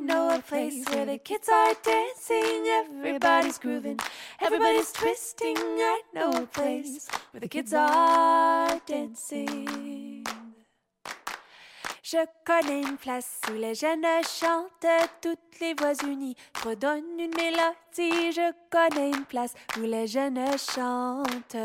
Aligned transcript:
Know 0.00 0.30
a 0.30 0.40
place 0.40 0.82
where 0.88 1.04
the 1.04 1.18
kids 1.18 1.48
are 1.48 1.74
dancing, 1.82 2.66
everybody's 2.66 3.58
grooving, 3.58 3.98
everybody's 4.40 4.90
twisting. 4.92 5.56
I 5.58 6.00
know 6.14 6.30
a 6.30 6.46
place 6.46 7.06
where 7.30 7.40
the 7.40 7.48
kids 7.48 7.74
are 7.74 8.80
dancing. 8.86 10.24
Je 12.02 12.24
connais 12.44 12.80
une 12.80 12.96
place 12.96 13.40
où 13.50 13.54
les 13.54 13.74
jeunes 13.74 14.06
chantent, 14.24 14.86
toutes 15.20 15.60
les 15.60 15.74
voix 15.74 15.92
unies 16.02 16.34
redonnent 16.64 17.20
une 17.20 17.34
mélodie. 17.36 18.32
Je 18.32 18.52
connais 18.70 19.10
une 19.10 19.26
place 19.26 19.54
où 19.76 19.82
les 19.82 20.06
jeunes 20.06 20.44
chantent. 20.58 21.56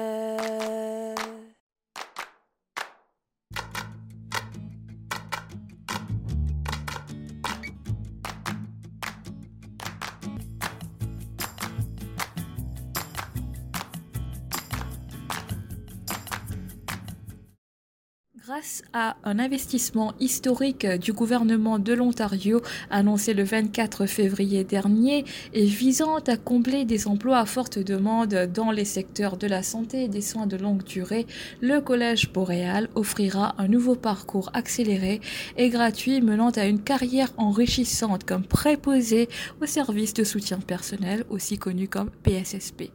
Grâce 18.46 18.84
à 18.94 19.18
un 19.24 19.40
investissement 19.40 20.14
historique 20.20 20.86
du 20.86 21.14
gouvernement 21.14 21.80
de 21.80 21.94
l'Ontario 21.94 22.62
annoncé 22.92 23.34
le 23.34 23.44
24 23.44 24.06
février 24.06 24.64
dernier 24.64 25.26
et 25.54 25.66
visant 25.66 26.18
à 26.18 26.38
combler 26.38 26.86
des 26.86 27.08
emplois 27.08 27.40
à 27.40 27.48
forte 27.48 27.80
demande 27.80 28.36
dans 28.54 28.70
les 28.70 28.86
secteurs 28.86 29.38
de 29.38 29.48
la 29.48 29.64
santé 29.64 30.04
et 30.04 30.08
des 30.10 30.22
soins 30.22 30.46
de 30.46 30.58
longue 30.58 30.84
durée, 30.84 31.26
le 31.60 31.82
Collège 31.82 32.32
Boréal 32.32 32.88
offrira 32.94 33.56
un 33.58 33.68
nouveau 33.68 33.96
parcours 33.96 34.52
accéléré 34.54 35.22
et 35.58 35.70
gratuit 35.70 36.22
menant 36.22 36.52
à 36.52 36.66
une 36.66 36.84
carrière 36.84 37.32
enrichissante 37.38 38.26
comme 38.26 38.44
préposé 38.44 39.28
au 39.60 39.66
service 39.66 40.14
de 40.14 40.24
soutien 40.24 40.60
personnel, 40.60 41.26
aussi 41.32 41.58
connu 41.58 41.88
comme 41.88 42.12
PSSP. 42.22 42.92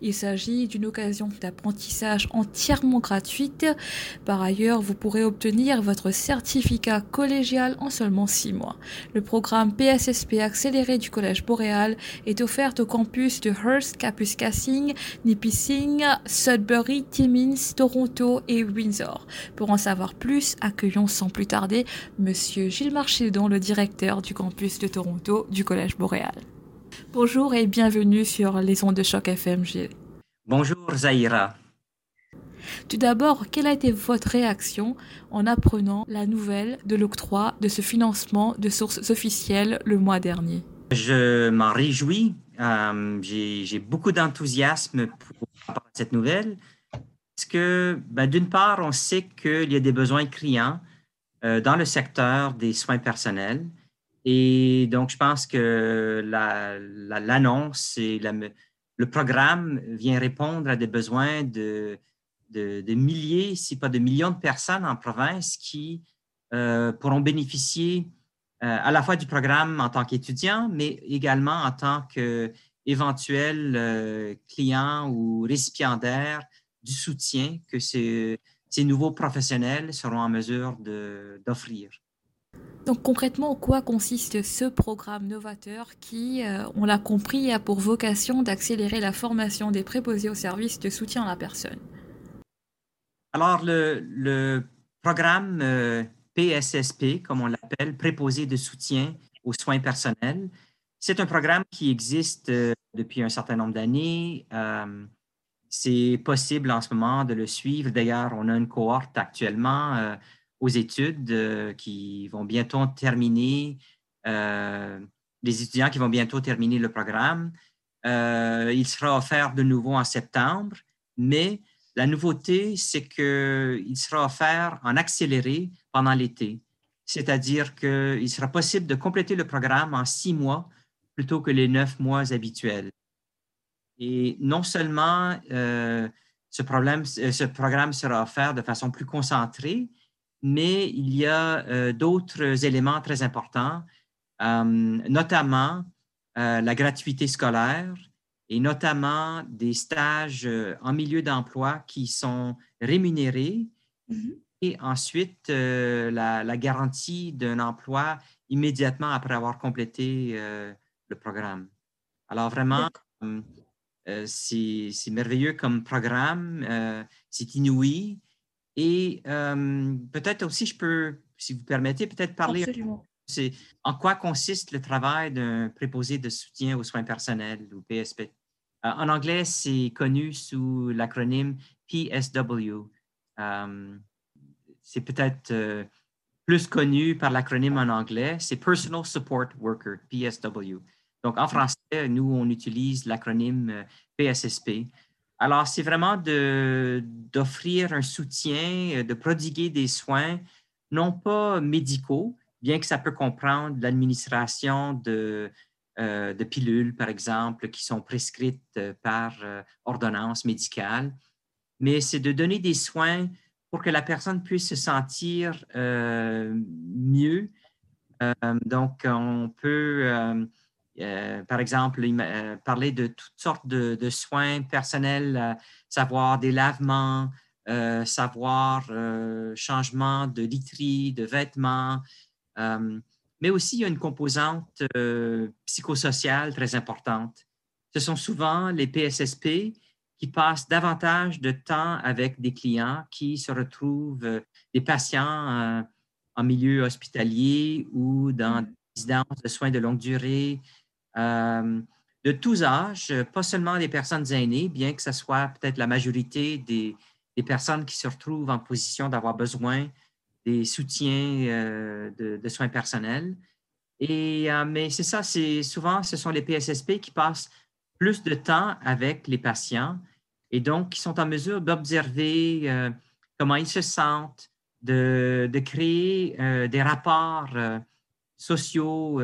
Il 0.00 0.14
s'agit 0.14 0.66
d'une 0.66 0.86
occasion 0.86 1.28
d'apprentissage 1.42 2.26
entièrement 2.30 3.00
gratuite. 3.00 3.66
Par 4.24 4.40
ailleurs, 4.40 4.80
vous 4.80 4.93
pourrez 4.94 5.24
obtenir 5.24 5.82
votre 5.82 6.10
certificat 6.10 7.00
collégial 7.00 7.76
en 7.80 7.90
seulement 7.90 8.26
6 8.26 8.52
mois. 8.52 8.76
Le 9.12 9.20
programme 9.20 9.72
PSSP 9.74 10.34
accéléré 10.40 10.98
du 10.98 11.10
Collège 11.10 11.44
Boréal 11.44 11.96
est 12.26 12.40
offert 12.40 12.72
au 12.78 12.86
campus 12.86 13.40
de 13.40 13.50
Hearst, 13.50 13.96
Kapuskasing, 13.96 14.94
Nipissing, 15.24 16.04
Sudbury, 16.26 17.04
Timmins, 17.04 17.74
Toronto 17.76 18.40
et 18.48 18.64
Windsor. 18.64 19.26
Pour 19.56 19.70
en 19.70 19.76
savoir 19.76 20.14
plus, 20.14 20.56
accueillons 20.60 21.06
sans 21.06 21.28
plus 21.28 21.46
tarder 21.46 21.84
Monsieur 22.18 22.68
Gilles 22.68 22.92
Marchédon, 22.92 23.48
le 23.48 23.60
directeur 23.60 24.22
du 24.22 24.34
campus 24.34 24.78
de 24.78 24.88
Toronto 24.88 25.46
du 25.50 25.64
Collège 25.64 25.96
Boréal. 25.96 26.34
Bonjour 27.12 27.54
et 27.54 27.66
bienvenue 27.66 28.24
sur 28.24 28.60
les 28.60 28.84
ondes 28.84 28.96
de 28.96 29.02
choc 29.02 29.28
FM, 29.28 29.64
Gilles. 29.64 29.90
Bonjour 30.46 30.94
Zaira. 30.94 31.54
Tout 32.88 32.96
d'abord, 32.96 33.46
quelle 33.50 33.66
a 33.66 33.72
été 33.72 33.92
votre 33.92 34.28
réaction 34.28 34.96
en 35.30 35.46
apprenant 35.46 36.04
la 36.08 36.26
nouvelle 36.26 36.78
de 36.84 36.96
l'octroi 36.96 37.54
de 37.60 37.68
ce 37.68 37.82
financement 37.82 38.54
de 38.58 38.68
sources 38.68 39.10
officielles 39.10 39.78
le 39.84 39.98
mois 39.98 40.20
dernier? 40.20 40.62
Je 40.90 41.50
m'en 41.50 41.72
réjouis. 41.72 42.34
Euh, 42.60 43.18
J'ai 43.22 43.78
beaucoup 43.78 44.12
d'enthousiasme 44.12 45.06
pour 45.06 45.82
cette 45.92 46.12
nouvelle. 46.12 46.56
Parce 46.92 47.46
que, 47.48 47.98
ben, 48.10 48.28
d'une 48.28 48.48
part, 48.48 48.78
on 48.80 48.92
sait 48.92 49.22
qu'il 49.22 49.72
y 49.72 49.76
a 49.76 49.80
des 49.80 49.92
besoins 49.92 50.26
criants 50.26 50.80
euh, 51.44 51.60
dans 51.60 51.74
le 51.74 51.84
secteur 51.84 52.54
des 52.54 52.72
soins 52.72 52.98
personnels. 52.98 53.66
Et 54.24 54.86
donc, 54.90 55.10
je 55.10 55.16
pense 55.16 55.46
que 55.46 56.22
l'annonce 56.24 57.98
et 57.98 58.20
le 58.96 59.10
programme 59.10 59.80
vient 59.88 60.18
répondre 60.18 60.70
à 60.70 60.76
des 60.76 60.86
besoins 60.86 61.42
de, 61.42 61.98
de, 62.54 62.94
milliers, 62.94 63.56
si 63.56 63.76
pas 63.76 63.88
de 63.88 63.98
millions 63.98 64.30
de 64.30 64.38
personnes 64.38 64.84
en 64.84 64.96
province 64.96 65.56
qui 65.56 66.02
euh, 66.52 66.92
pourront 66.92 67.20
bénéficier 67.20 68.08
euh, 68.62 68.78
à 68.80 68.92
la 68.92 69.02
fois 69.02 69.16
du 69.16 69.26
programme 69.26 69.80
en 69.80 69.88
tant 69.88 70.04
qu'étudiant, 70.04 70.68
mais 70.72 71.00
également 71.06 71.62
en 71.64 71.72
tant 71.72 72.02
qu'éventuel 72.02 73.74
euh, 73.76 74.34
client 74.48 75.10
ou 75.10 75.42
récipiendaire 75.42 76.40
du 76.82 76.92
soutien 76.92 77.58
que 77.66 77.78
ces, 77.78 78.38
ces 78.70 78.84
nouveaux 78.84 79.10
professionnels 79.10 79.92
seront 79.92 80.20
en 80.20 80.28
mesure 80.28 80.76
d'offrir. 81.46 81.90
Donc 82.86 83.02
concrètement, 83.02 83.52
en 83.52 83.54
quoi 83.54 83.80
consiste 83.80 84.42
ce 84.42 84.66
programme 84.66 85.26
novateur 85.26 85.88
qui, 86.00 86.42
on 86.74 86.84
l'a 86.84 86.98
compris, 86.98 87.50
a 87.50 87.58
pour 87.58 87.80
vocation 87.80 88.42
d'accélérer 88.42 89.00
la 89.00 89.12
formation 89.12 89.70
des 89.70 89.82
préposés 89.82 90.28
au 90.28 90.34
service 90.34 90.78
de 90.78 90.90
soutien 90.90 91.22
à 91.22 91.28
la 91.28 91.36
personne? 91.36 91.78
Alors, 93.34 93.64
le, 93.64 94.62
programme 95.02 95.58
PSSP, 96.34 97.02
euh, 97.02 97.18
comme 97.18 97.40
on 97.40 97.48
l'appelle, 97.48 97.96
préposé 97.96 98.46
de 98.46 98.54
soutien 98.54 99.16
aux 99.42 99.52
soins 99.52 99.80
personnels, 99.80 100.48
c'est 101.00 101.18
un 101.18 101.26
programme 101.26 101.64
qui 101.68 101.90
existe 101.90 102.48
euh, 102.48 102.72
depuis 102.94 103.24
un 103.24 103.28
certain 103.28 103.56
nombre 103.56 103.74
d'années. 103.74 104.46
Euh, 104.52 105.04
c'est 105.68 106.22
possible 106.24 106.70
en 106.70 106.80
ce 106.80 106.94
moment 106.94 107.24
de 107.24 107.34
le 107.34 107.48
suivre. 107.48 107.90
D'ailleurs, 107.90 108.34
on 108.36 108.48
a 108.48 108.56
une 108.56 108.68
cohorte 108.68 109.18
actuellement 109.18 110.16
aux 110.60 110.68
études 110.68 111.74
qui 111.76 112.28
vont 112.28 112.44
bientôt 112.44 112.86
terminer, 112.86 113.78
les 114.24 115.62
étudiants 115.62 115.90
qui 115.90 115.98
vont 115.98 116.08
bientôt 116.08 116.40
terminer 116.40 116.78
le 116.78 116.92
programme. 116.92 117.50
il 118.04 118.86
sera 118.86 119.18
offert 119.18 119.52
de 119.52 119.64
nouveau 119.64 119.96
en 119.96 120.04
septembre, 120.04 120.76
mais 121.16 121.60
la 121.96 122.06
nouveauté, 122.06 122.76
c'est 122.76 123.06
qu'il 123.08 123.96
sera 123.96 124.24
offert 124.24 124.80
en 124.82 124.96
accéléré 124.96 125.70
pendant 125.92 126.14
l'été, 126.14 126.60
c'est-à-dire 127.04 127.74
qu'il 127.74 128.28
sera 128.28 128.48
possible 128.48 128.86
de 128.86 128.94
compléter 128.94 129.36
le 129.36 129.46
programme 129.46 129.94
en 129.94 130.04
six 130.04 130.34
mois 130.34 130.68
plutôt 131.14 131.40
que 131.40 131.50
les 131.50 131.68
neuf 131.68 132.00
mois 132.00 132.32
habituels. 132.32 132.90
Et 133.98 134.36
non 134.40 134.62
seulement 134.62 135.38
euh, 135.52 136.08
euh, 136.08 137.32
ce 137.32 137.44
programme 137.44 137.92
sera 137.92 138.22
offert 138.22 138.54
de 138.54 138.62
façon 138.62 138.90
plus 138.90 139.06
concentrée, 139.06 139.88
mais 140.42 140.88
il 140.88 141.14
y 141.14 141.26
a 141.26 141.64
euh, 141.66 141.92
d'autres 141.92 142.64
éléments 142.64 143.00
très 143.00 143.22
importants, 143.22 143.82
notamment 144.40 145.84
la 146.36 146.74
gratuité 146.74 147.28
scolaire, 147.28 147.94
et 148.48 148.60
notamment 148.60 149.42
des 149.48 149.72
stages 149.72 150.46
euh, 150.46 150.76
en 150.82 150.92
milieu 150.92 151.22
d'emploi 151.22 151.84
qui 151.86 152.06
sont 152.06 152.56
rémunérés 152.80 153.66
mm-hmm. 154.10 154.38
et 154.62 154.76
ensuite 154.80 155.50
euh, 155.50 156.10
la, 156.10 156.56
garantie 156.56 157.32
d'un 157.32 157.58
emploi 157.58 158.18
immédiatement 158.50 159.10
après 159.10 159.34
avoir 159.34 159.58
complété 159.58 160.34
euh, 160.34 160.72
le 161.08 161.18
programme. 161.18 161.68
Alors 162.28 162.50
vraiment, 162.50 162.88
c'est 164.26 165.10
merveilleux 165.10 165.52
comme 165.52 165.84
programme, 165.84 166.66
c'est 167.30 167.54
inouï 167.54 168.18
et 168.76 169.22
peut-être 169.24 170.44
aussi 170.44 170.66
je 170.66 170.76
peux, 170.76 171.20
si 171.36 171.52
vous 171.52 171.64
permettez, 171.64 172.06
peut-être 172.06 172.34
parler 172.34 172.64
Absolument. 172.64 173.04
C'est 173.26 173.52
en 173.82 173.94
quoi 173.94 174.14
consiste 174.14 174.72
le 174.72 174.80
travail 174.80 175.32
d'un 175.32 175.70
préposé 175.70 176.18
de 176.18 176.28
soutien 176.28 176.76
aux 176.76 176.82
soins 176.82 177.04
personnels 177.04 177.68
ou 177.72 177.82
PSP. 177.82 178.20
Euh, 178.84 178.90
en 178.90 179.08
anglais, 179.08 179.44
c'est 179.44 179.92
connu 179.94 180.32
sous 180.32 180.90
l'acronyme 180.90 181.56
PSW. 181.88 182.86
Euh, 183.40 183.98
c'est 184.82 185.00
peut-être 185.00 185.50
euh, 185.52 185.84
plus 186.46 186.66
connu 186.66 187.16
par 187.16 187.30
l'acronyme 187.30 187.78
en 187.78 187.88
anglais, 187.88 188.36
c'est 188.38 188.56
Personal 188.56 189.04
Support 189.04 189.48
Worker, 189.58 189.96
PSW. 190.10 190.76
Donc, 191.22 191.38
en 191.38 191.48
français, 191.48 192.08
nous, 192.08 192.30
on 192.34 192.50
utilise 192.50 193.06
l'acronyme 193.06 193.86
PSSP. 194.18 194.88
Alors, 195.38 195.66
c'est 195.66 195.82
vraiment 195.82 196.18
d'offrir 196.18 197.94
un 197.94 198.02
soutien, 198.02 199.02
de 199.02 199.14
prodiguer 199.14 199.70
des 199.70 199.88
soins, 199.88 200.38
non 200.90 201.12
pas 201.12 201.62
médicaux, 201.62 202.36
bien 202.64 202.78
que 202.78 202.86
ça 202.86 202.96
peut 202.96 203.12
comprendre 203.12 203.76
l'administration 203.82 204.94
de, 204.94 205.52
euh, 205.98 206.32
de 206.32 206.44
pilules, 206.44 206.96
par 206.96 207.10
exemple, 207.10 207.68
qui 207.68 207.84
sont 207.84 208.00
prescrites 208.00 208.62
euh, 208.78 208.94
par 209.02 209.34
euh, 209.44 209.62
ordonnance 209.84 210.46
médicale, 210.46 211.14
mais 211.78 212.00
c'est 212.00 212.20
de 212.20 212.32
donner 212.32 212.58
des 212.58 212.72
soins 212.72 213.28
pour 213.70 213.82
que 213.82 213.90
la 213.90 214.00
personne 214.00 214.42
puisse 214.42 214.66
se 214.66 214.76
sentir 214.76 215.64
mieux. 215.74 217.50
donc, 218.64 219.02
on 219.04 219.52
peut, 219.60 220.46
par 221.48 221.58
exemple, 221.58 222.06
parler 222.64 222.92
de 222.92 223.08
toutes 223.08 223.34
sortes 223.36 223.66
de, 223.66 224.10
soins 224.10 224.62
personnels, 224.62 225.58
savoir 225.88 226.38
des 226.38 226.52
lavements, 226.52 227.30
savoir 228.04 228.88
changement 229.56 230.28
de 230.28 230.42
literie, 230.42 231.12
de 231.12 231.24
vêtements, 231.24 232.00
mais 232.56 233.50
aussi 233.50 233.76
il 233.76 233.80
y 233.80 233.84
a 233.84 233.88
une 233.88 233.98
composante 233.98 234.82
psychosociale 235.66 236.54
très 236.54 236.74
importante. 236.74 237.36
Ce 237.92 238.00
sont 238.00 238.16
souvent 238.16 238.70
les 238.70 238.86
PSSP 238.86 239.74
qui 240.18 240.26
passent 240.28 240.68
davantage 240.68 241.40
de 241.40 241.50
temps 241.50 241.98
avec 241.98 242.40
des 242.40 242.54
clients 242.54 243.04
qui 243.10 243.38
se 243.38 243.52
retrouvent, 243.52 244.42
des 244.72 244.80
patients 244.80 245.84
en 246.36 246.42
milieu 246.42 246.82
hospitalier 246.82 247.86
ou 247.92 248.32
dans 248.32 248.62
des 248.62 248.72
résidences 248.96 249.42
de 249.42 249.48
soins 249.48 249.70
de 249.70 249.78
longue 249.78 249.98
durée, 249.98 250.60
de 252.24 252.32
tous 252.32 252.62
âges, 252.62 253.12
pas 253.32 253.42
seulement 253.42 253.78
des 253.78 253.88
personnes 253.88 254.30
aînées, 254.32 254.68
bien 254.68 254.92
que 254.94 255.02
ce 255.02 255.12
soit 255.12 255.48
peut-être 255.48 255.76
la 255.76 255.86
majorité 255.86 256.58
des, 256.58 256.96
personnes 257.44 257.84
qui 257.84 257.96
se 257.96 258.06
retrouvent 258.08 258.50
en 258.50 258.58
position 258.58 259.08
d'avoir 259.08 259.34
besoin 259.34 259.88
des 260.44 260.64
soutiens 260.64 261.46
euh, 261.48 262.10
de, 262.18 262.48
soins 262.48 262.68
personnels. 262.68 263.36
Et, 264.00 264.50
euh, 264.52 264.64
mais 264.64 264.90
c'est 264.90 265.02
ça, 265.02 265.22
c'est 265.22 265.62
souvent, 265.62 266.02
ce 266.02 266.16
sont 266.16 266.30
les 266.30 266.42
PSSP 266.42 267.00
qui 267.00 267.10
passent 267.10 267.50
plus 267.98 268.22
de 268.22 268.34
temps 268.34 268.76
avec 268.82 269.28
les 269.28 269.38
patients 269.38 269.98
et 270.50 270.60
donc 270.60 270.90
qui 270.90 271.00
sont 271.00 271.18
en 271.18 271.26
mesure 271.26 271.60
d'observer 271.60 272.62
euh, 272.64 272.90
comment 273.38 273.56
ils 273.56 273.66
se 273.66 273.80
sentent, 273.80 274.50
de, 274.82 275.48
de 275.50 275.58
créer 275.60 276.36
des 276.68 276.82
rapports 276.82 277.56
sociaux, 278.36 279.18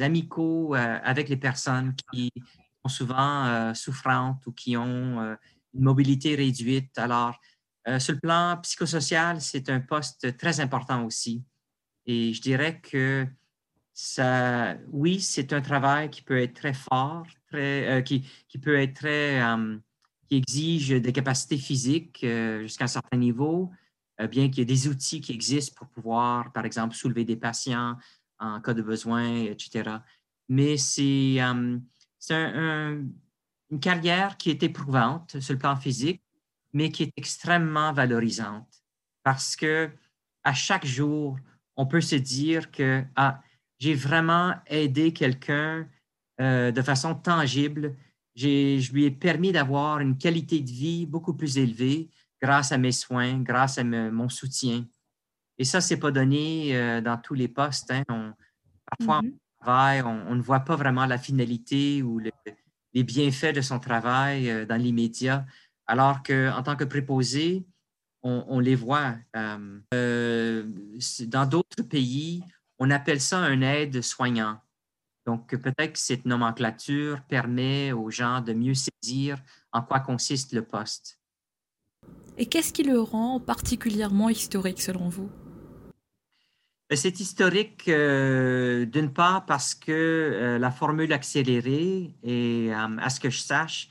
amicaux 0.00 0.74
avec 0.74 1.28
les 1.28 1.36
personnes 1.36 1.96
qui 2.12 2.30
sont 2.80 2.88
souvent 2.88 3.74
souffrantes 3.74 4.46
ou 4.46 4.52
qui 4.52 4.76
ont 4.76 5.36
une 5.74 5.82
mobilité 5.82 6.36
réduite. 6.36 6.96
Alors, 6.96 7.40
sur 7.98 8.14
le 8.14 8.20
plan 8.20 8.56
psychosocial, 8.62 9.40
c'est 9.40 9.68
un 9.68 9.80
poste 9.80 10.36
très 10.36 10.60
important 10.60 11.04
aussi. 11.04 11.42
Et 12.06 12.32
je 12.32 12.40
dirais 12.40 12.80
que 12.80 13.26
ça, 13.92 14.76
oui, 14.88 15.20
c'est 15.20 15.52
un 15.52 15.60
travail 15.60 16.10
qui 16.10 16.22
peut 16.22 16.40
être 16.40 16.54
très 16.54 16.74
fort, 16.74 17.26
très, 17.48 18.02
qui, 18.04 18.24
qui, 18.48 18.58
peut 18.58 18.78
être 18.78 18.94
très, 18.94 19.40
qui 20.28 20.36
exige 20.36 20.90
des 20.90 21.12
capacités 21.12 21.58
physiques 21.58 22.24
jusqu'à 22.62 22.84
un 22.84 22.88
certain 22.88 23.16
niveau, 23.16 23.70
euh, 24.20 24.26
bien 24.26 24.48
qu'il 24.48 24.58
y 24.58 24.62
ait 24.62 24.66
des 24.66 24.88
outils 24.88 25.20
qui 25.20 25.32
existent 25.32 25.74
pour 25.76 25.88
pouvoir, 25.88 26.52
par 26.52 26.64
exemple, 26.64 26.94
soulever 26.94 27.24
des 27.24 27.36
patients 27.36 27.96
en 28.38 28.60
cas 28.60 28.74
de 28.74 28.82
besoin, 28.82 29.44
etc. 29.44 29.98
Mais 30.48 30.76
c'est 30.76 31.36
euh, 31.40 33.02
une 33.70 33.80
carrière 33.80 34.36
qui 34.36 34.50
est 34.50 34.62
éprouvante 34.62 35.40
sur 35.40 35.54
le 35.54 35.58
plan 35.58 35.76
physique, 35.76 36.22
mais 36.72 36.90
qui 36.90 37.04
est 37.04 37.12
extrêmement 37.16 37.92
valorisante 37.92 38.82
parce 39.22 39.56
que 39.56 39.90
à 40.44 40.54
chaque 40.54 40.86
jour, 40.86 41.38
on 41.76 41.86
peut 41.86 42.00
se 42.00 42.16
dire 42.16 42.70
que 42.70 43.04
ah, 43.16 43.40
j'ai 43.78 43.94
vraiment 43.94 44.54
aidé 44.66 45.12
quelqu'un 45.12 45.86
euh, 46.40 46.72
de 46.72 46.82
façon 46.82 47.14
tangible. 47.14 47.96
Je 48.34 48.92
lui 48.92 49.04
ai 49.04 49.10
permis 49.10 49.52
d'avoir 49.52 50.00
une 50.00 50.16
qualité 50.16 50.60
de 50.60 50.70
vie 50.70 51.06
beaucoup 51.06 51.34
plus 51.34 51.58
élevée 51.58 52.10
grâce 52.40 52.72
à 52.72 52.78
mes 52.78 52.92
soins, 52.92 53.40
grâce 53.40 53.78
à 53.78 53.84
mon 53.84 54.28
soutien. 54.28 54.84
Et 55.58 55.64
ça, 55.64 55.80
ce 55.80 55.94
n'est 55.94 56.00
pas 56.00 56.10
donné 56.10 56.76
euh, 56.76 57.00
dans 57.00 57.18
tous 57.18 57.34
les 57.34 57.48
postes. 57.48 57.90
Hein. 57.90 58.34
parfois, 58.86 59.20
on, 59.20 59.70
mm-hmm. 59.70 60.24
on, 60.28 60.34
ne 60.34 60.42
voit 60.42 60.60
pas 60.60 60.76
vraiment 60.76 61.06
la 61.06 61.18
finalité 61.18 62.02
ou 62.02 62.18
les 62.18 63.04
bienfaits 63.04 63.54
de 63.54 63.60
son 63.60 63.78
travail 63.78 64.50
euh, 64.50 64.66
dans 64.66 64.76
l'immédiat, 64.76 65.46
alors 65.86 66.22
qu'en 66.22 66.62
tant 66.62 66.76
que 66.76 66.84
préposé, 66.84 67.66
on, 68.22 68.60
les 68.60 68.76
voit. 68.76 69.16
Euh, 69.36 70.62
dans 71.26 71.46
d'autres 71.46 71.82
pays, 71.82 72.44
on 72.78 72.90
appelle 72.90 73.20
ça 73.20 73.38
un 73.38 73.60
aide 73.62 74.00
soignant. 74.00 74.60
Donc, 75.26 75.56
peut-être 75.56 75.92
que 75.92 75.98
cette 75.98 76.24
nomenclature 76.24 77.20
permet 77.28 77.92
aux 77.92 78.10
gens 78.10 78.40
de 78.40 78.52
mieux 78.52 78.74
saisir 78.74 79.38
en 79.72 79.82
quoi 79.82 80.00
consiste 80.00 80.52
le 80.52 80.62
poste. 80.62 81.20
Et 82.36 82.46
qu'est-ce 82.46 82.72
qui 82.72 82.82
le 82.82 83.00
rend 83.00 83.40
particulièrement 83.40 84.28
historique 84.28 84.80
selon 84.80 85.08
vous? 85.08 85.30
Ben, 86.90 86.96
C'est 86.96 87.20
historique 87.20 87.88
euh, 87.88 88.84
d'une 88.84 89.12
part 89.12 89.46
parce 89.46 89.74
que 89.74 89.92
euh, 89.92 90.58
la 90.58 90.70
formule 90.70 91.12
accélérée, 91.12 92.14
et 92.22 92.74
euh, 92.74 92.98
à 92.98 93.10
ce 93.10 93.20
que 93.20 93.30
je 93.30 93.38
sache, 93.38 93.88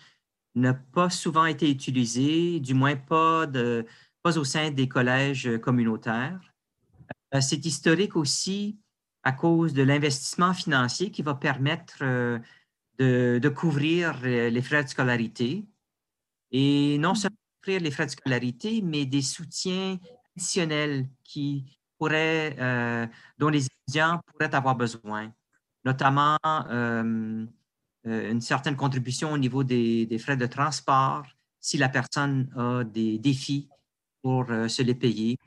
n'a 0.55 0.73
pas 0.73 1.09
souvent 1.09 1.45
été 1.45 1.69
utilisée, 1.69 2.59
du 2.59 2.73
moins 2.73 2.95
pas, 2.95 3.45
de, 3.47 3.85
pas 4.21 4.37
au 4.37 4.43
sein 4.43 4.71
des 4.71 4.87
collèges 4.87 5.49
communautaires. 5.61 6.39
C'est 7.39 7.65
historique 7.65 8.15
aussi 8.15 8.77
à 9.23 9.31
cause 9.31 9.73
de 9.73 9.83
l'investissement 9.83 10.53
financier 10.53 11.11
qui 11.11 11.21
va 11.21 11.35
permettre 11.35 12.03
de, 12.99 13.39
de, 13.39 13.49
couvrir 13.49 14.19
les 14.21 14.61
frais 14.61 14.83
de 14.83 14.89
scolarité. 14.89 15.65
Et 16.51 16.97
non 16.97 17.15
seulement 17.15 17.37
les 17.67 17.91
frais 17.91 18.05
de 18.05 18.11
scolarité, 18.11 18.81
mais 18.81 19.05
des 19.05 19.21
soutiens 19.21 19.99
additionnels 20.35 21.07
qui 21.23 21.65
pourraient, 21.97 22.55
euh, 22.59 23.07
dont 23.37 23.49
les 23.49 23.65
étudiants 23.65 24.19
pourraient 24.25 24.53
avoir 24.55 24.75
besoin, 24.75 25.31
notamment 25.85 26.37
euh, 26.45 26.65
euh, 26.69 27.45
une 28.05 28.41
certaine 28.41 28.75
contribution 28.75 29.31
au 29.31 29.37
niveau 29.37 29.63
des, 29.63 30.17
frais 30.19 30.37
de 30.37 30.47
transport 30.47 31.25
si 31.59 31.77
la 31.77 31.89
personne 31.89 32.51
a 32.57 32.83
des 32.83 33.19
défis 33.19 33.69
pour 34.23 34.47
se 34.47 34.81
les 34.81 34.95
payer. 34.95 35.37